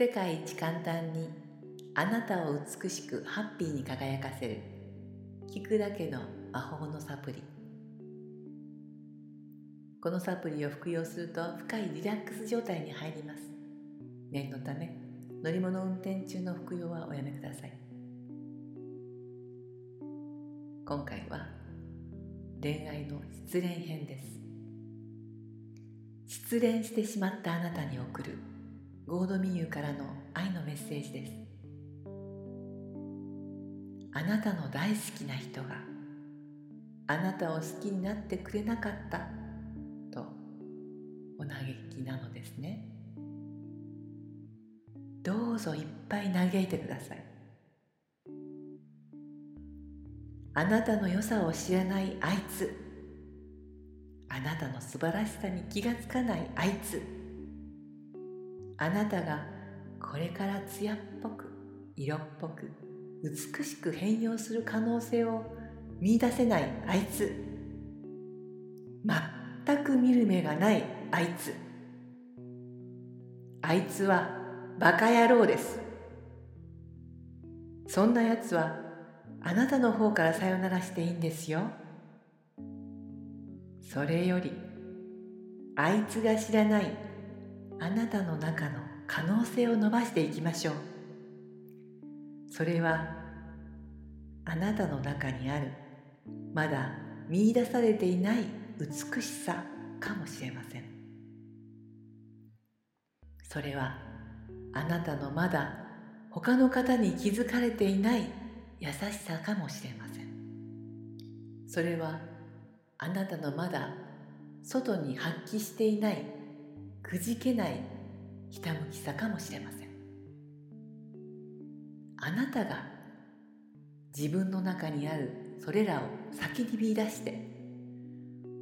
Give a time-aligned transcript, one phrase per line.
[0.00, 1.28] 世界一簡単に
[1.96, 4.60] あなたを美しくハッピーに輝かせる
[5.52, 6.20] 聞くだけの
[6.52, 7.42] 魔法のサプリ。
[10.00, 13.40] このサプリを服用すると深いリラックス状態に入ります。
[14.30, 14.96] 念のため
[15.42, 17.72] 乗り物運転中の服用はおやめください。
[20.86, 21.48] 今回は
[22.62, 24.38] 恋愛の失恋編です。
[26.28, 28.38] 失恋してしまったあなたに送る
[29.08, 30.04] ゴードミユからの
[30.34, 31.32] 愛のメッセージです。
[34.12, 35.68] あなたの大好きな人が
[37.06, 39.20] あなたを好きになってくれなかった
[40.12, 40.26] と
[41.38, 41.56] お嘆
[41.88, 42.86] きなのですね。
[45.22, 47.24] どうぞいっぱい嘆いてください。
[50.52, 52.76] あなたの良さを知らないあいつ
[54.28, 57.27] あなたの素晴らしさに気がつかないあいつ
[58.78, 59.44] あなたが
[60.00, 61.46] これから艶っぽく
[61.96, 62.70] 色っぽく
[63.24, 65.44] 美しく変容する可能性を
[66.00, 67.32] 見いだせないあいつ。
[69.66, 71.52] 全く見る目がないあいつ。
[73.62, 74.30] あいつは
[74.78, 75.80] バカ野郎です。
[77.88, 78.76] そんなやつは
[79.40, 81.62] あなたの方からさよならしていいんですよ。
[83.82, 84.52] それより
[85.74, 87.07] あいつが知らない
[87.80, 90.74] あなたの中の可能性を伸ばしていきましょう。
[92.50, 93.14] それは
[94.44, 95.70] あなたの中にある
[96.54, 96.92] まだ
[97.28, 98.46] 見いだされていない
[98.78, 99.64] 美しさ
[100.00, 100.84] かもしれません。
[103.42, 103.96] それは
[104.72, 105.74] あなたのまだ
[106.30, 108.30] 他の方に気づかれていない
[108.80, 110.28] 優しさかもしれません。
[111.68, 112.18] それは
[112.98, 113.94] あなたのまだ
[114.62, 116.37] 外に発揮していない
[117.08, 117.80] くじけない
[118.50, 119.88] ひたむきさかもしれません。
[122.18, 122.84] あなたが
[124.14, 126.00] 自分の中にあるそれらを
[126.32, 127.48] 先に見出して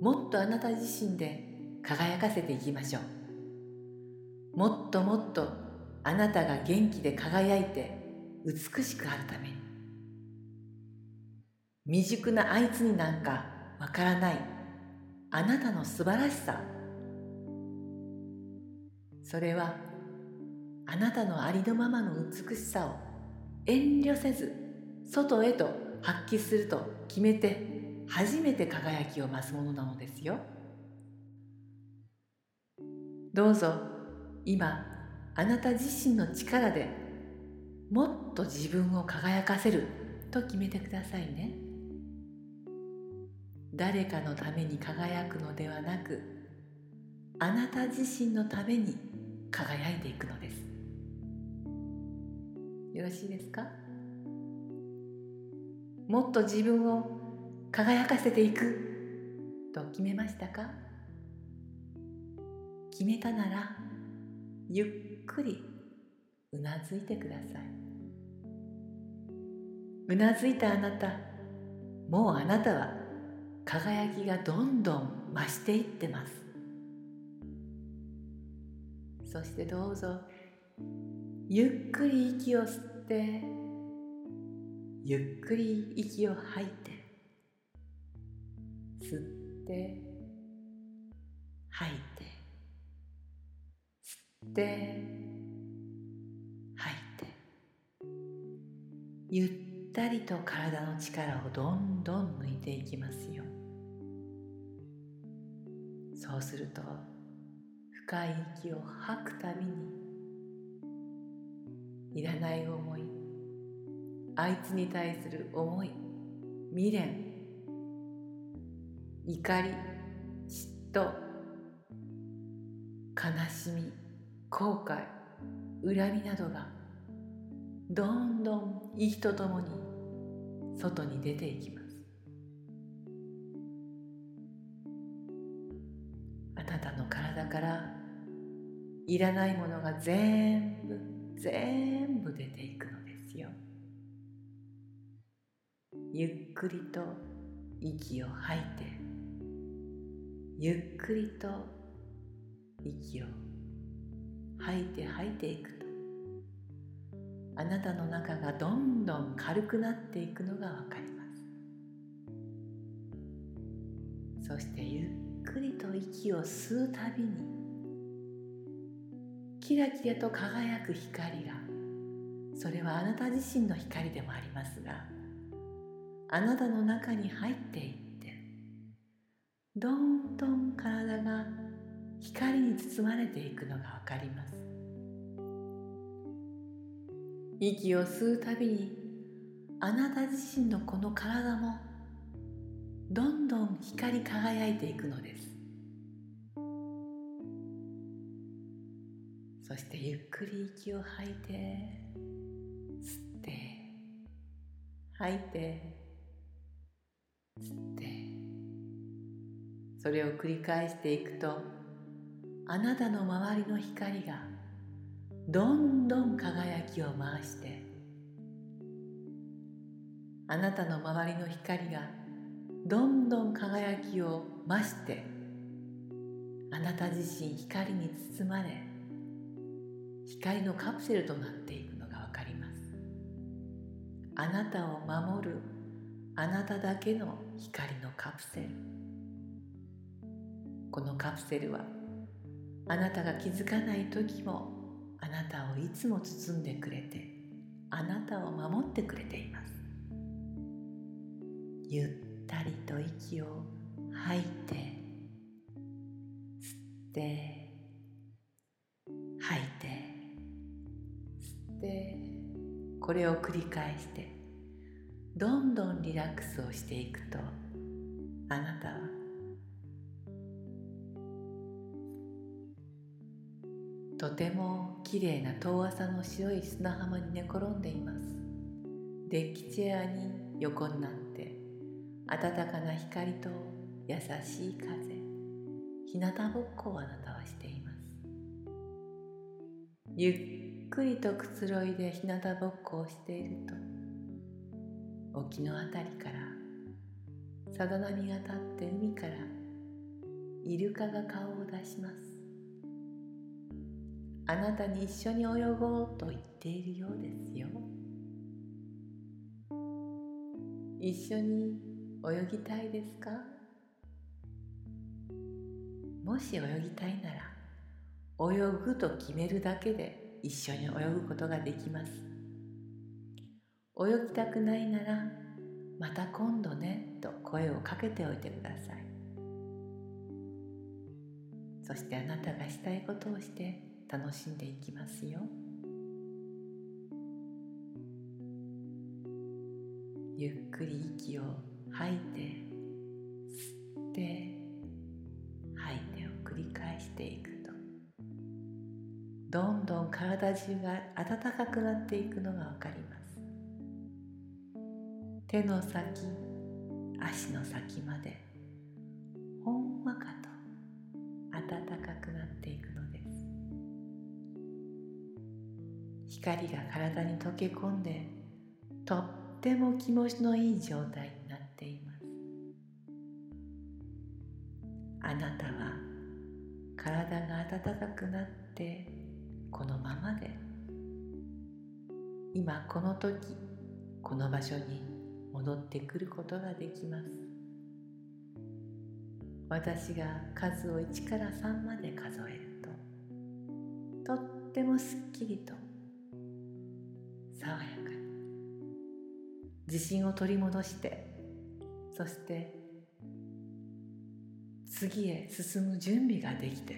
[0.01, 1.43] もっとあなた自身で
[1.83, 3.01] 輝かせていきましょ
[4.55, 4.57] う。
[4.57, 5.49] もっともっと
[6.05, 7.99] あなたが元気で輝いて
[8.45, 9.55] 美しくあるために。
[11.87, 13.45] 未熟なあいつになんか
[13.81, 14.37] わからない
[15.33, 16.61] あなたの素晴らしさ
[19.29, 19.75] それは
[20.87, 22.95] あなたのありのままの美しさを
[23.67, 24.55] 遠慮せず
[25.05, 25.69] 外へと
[26.01, 27.67] 発揮すると決めて
[28.09, 30.39] 初めて輝きを増すものなのですよ。
[33.35, 33.75] どうぞ
[34.45, 34.87] 今
[35.35, 36.89] あなた自身の力で
[37.91, 39.89] もっと自分を輝かせる
[40.31, 41.51] と決めてくださいね。
[43.75, 46.23] 誰かのために輝くのではなく
[47.41, 49.16] あなた自身のために
[49.51, 50.57] 輝いていくのです。
[52.93, 53.67] よろしいですか？
[56.09, 57.05] もっと自分を
[57.71, 60.71] 輝かせていくと決めましたか？
[62.91, 63.77] 決めたなら
[64.71, 64.85] ゆ
[65.25, 65.63] っくり
[66.53, 67.63] うなずいてください。
[70.09, 71.11] うなずいたあなた
[72.09, 72.95] もうあなたは
[73.65, 76.46] 輝きがどんどん増していってます。
[79.27, 80.21] そしてどうぞ。
[81.49, 83.43] ゆっくり息を吸って。
[85.05, 86.91] ゆっくり息を吐いて。
[89.03, 90.01] 吸って。
[91.71, 92.25] 吐いて。
[94.05, 94.63] 吸って。
[96.77, 97.27] 吐いて。
[99.29, 103.43] ゆったりと体の力をどんどん抜いていきますよ。
[106.15, 107.16] そうすると
[108.07, 109.91] 深い息を吐くたびに
[112.15, 113.03] いらない思い
[114.37, 115.91] あいつに対する思い
[116.73, 117.25] 未練
[119.27, 119.71] 怒り
[120.47, 121.11] 嫉妬
[123.17, 123.93] 悲しみ
[124.51, 124.99] 後悔
[125.85, 126.69] 恨みなどが
[127.91, 129.67] どんどん息とともに
[130.81, 131.87] 外に出ていきます。
[136.55, 137.96] あなたの体から
[139.07, 140.99] いらないものが全部
[141.41, 143.49] 全部出ていくのですよ。
[146.13, 147.01] ゆっくりと
[147.81, 148.85] 息を吐いて
[150.59, 151.49] ゆっくりと
[152.83, 153.27] 息を
[154.59, 155.87] 吐いて吐いていくと
[157.57, 161.23] あなたの中がどんどん軽くなっていくのがわかりま
[164.43, 164.49] す。
[164.49, 165.11] そしてゆっ
[165.45, 167.66] くりと息を吸うたびに
[169.67, 171.55] キラキラと輝く光が
[172.55, 174.93] それはあなた自身の光でもありますが
[176.29, 178.33] あなたの中に入っていって
[179.75, 181.47] どんどん体が
[182.21, 184.57] 光に包まれていくのがわかります。
[187.59, 188.97] 息を吸うたびに
[189.81, 191.75] あなた自身のこの体も
[193.11, 195.56] どんどん光り輝いていくのです。
[199.67, 201.53] そしてゆっくり息を吐いて
[203.03, 203.53] 吸って
[205.19, 205.97] 吐いて
[207.61, 208.27] 吸って。
[210.07, 211.59] それを繰り返していくと
[212.69, 214.41] あなたの周りの光が
[215.49, 217.83] どんどん輝きを回して
[220.47, 222.03] あなたの周りの光が
[222.87, 225.25] どんどん輝きを増して
[226.71, 228.09] あなた自身光に
[228.39, 228.96] 包まれ
[230.27, 232.77] 光のカプセルとなっていくのがわかります。
[234.35, 235.61] あなたを守る
[236.35, 238.69] あなただけの光のカプセル。
[240.91, 241.85] このカプセルは
[242.89, 244.73] あなたが気づかない時も
[245.21, 247.25] あなたをいつも包んでくれて
[247.91, 249.73] あなたを守ってくれています。
[251.89, 252.09] ゆっ
[252.49, 253.65] たりと息を
[254.13, 254.75] 吐いて
[256.61, 256.75] 吸
[257.11, 257.71] って
[259.41, 259.96] 吐いて。
[263.07, 264.29] これを繰り返して
[265.37, 267.39] どんどんリラックスをしていくと
[268.49, 268.95] あなたは
[274.19, 278.19] とてもきれいな遠浅の白い砂浜に寝転んでいます。
[279.29, 281.55] デッキチェアに横になって
[282.27, 283.51] 暖かな光と
[284.09, 284.97] 優しい風
[286.07, 287.97] 日向ぼっこをあなたはしています。
[290.17, 290.56] ゆっ
[290.91, 293.57] くりとくつろいで日向ぼっこをしている
[295.35, 299.35] と沖のあたりからさざ波が立って海から
[300.65, 302.15] イルカが顔を出します。
[304.47, 305.47] あなたに一緒に泳
[305.79, 307.67] ごうと言っているようですよ。
[311.01, 311.81] 一緒に
[312.25, 313.31] 泳ぎたいですか？
[316.25, 317.43] もし泳ぎたいなら
[318.53, 320.89] 泳ぐと決めるだけで一緒に泳
[321.23, 322.13] ぐことができます。
[323.99, 325.25] 泳ぎたくないなら
[325.99, 329.05] また今度ねと声をかけておいてください。
[331.83, 335.41] そしてあなたがしたいことをして楽しんでいきますよ。
[340.37, 341.43] ゆっくり息を
[341.91, 342.41] 吐いて
[343.51, 344.55] 吸って
[345.75, 347.56] 吐いてを繰り返していく。
[349.87, 353.39] んどん体中が温かくなっていくのがわかります。
[355.47, 355.93] 手の先
[357.21, 358.37] 足の先まで
[359.65, 360.49] ほんわかと
[361.53, 363.21] 暖かくなっていくので
[366.31, 366.41] す。
[366.41, 368.27] 光が体に溶け込んで
[369.05, 369.25] とっ
[369.61, 372.27] ても気持ちのいい状態になっています。
[375.21, 375.93] あなたは
[376.97, 379.16] 体が温かくなって
[379.77, 380.49] このままで。
[382.55, 383.37] 今この時
[384.23, 385.03] この場所に
[385.53, 387.27] 戻ってくることができます。
[389.69, 392.83] 私が数を1から3まで数える
[394.25, 395.75] ととってもすっきりと
[397.61, 398.17] 爽やかに。
[399.89, 401.37] 自信を取り戻して
[402.17, 402.75] そして
[404.91, 406.97] 次へ進む準備ができて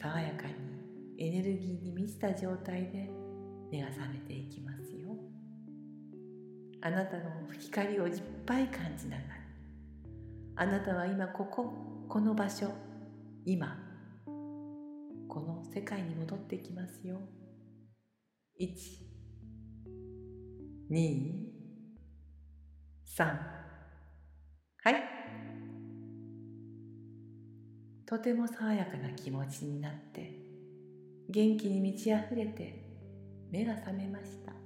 [0.00, 0.77] 爽やかに
[1.18, 3.10] エネルギーに満ちた状態で
[3.72, 5.16] 目が覚めていきますよ。
[6.80, 7.24] あなたの
[7.58, 9.28] 光をいっぱい感じながら
[10.54, 11.72] あなたは今ここ
[12.08, 12.70] この場所
[13.44, 13.76] 今
[15.28, 17.18] この世界に戻ってきますよ。
[18.60, 18.68] 1
[20.90, 21.48] 2
[23.16, 23.24] 3
[24.84, 24.94] はい。
[28.06, 30.37] とても爽やかな気持ちになって
[31.30, 32.74] 元気に満ち溢れて
[33.50, 34.57] 目が覚めました。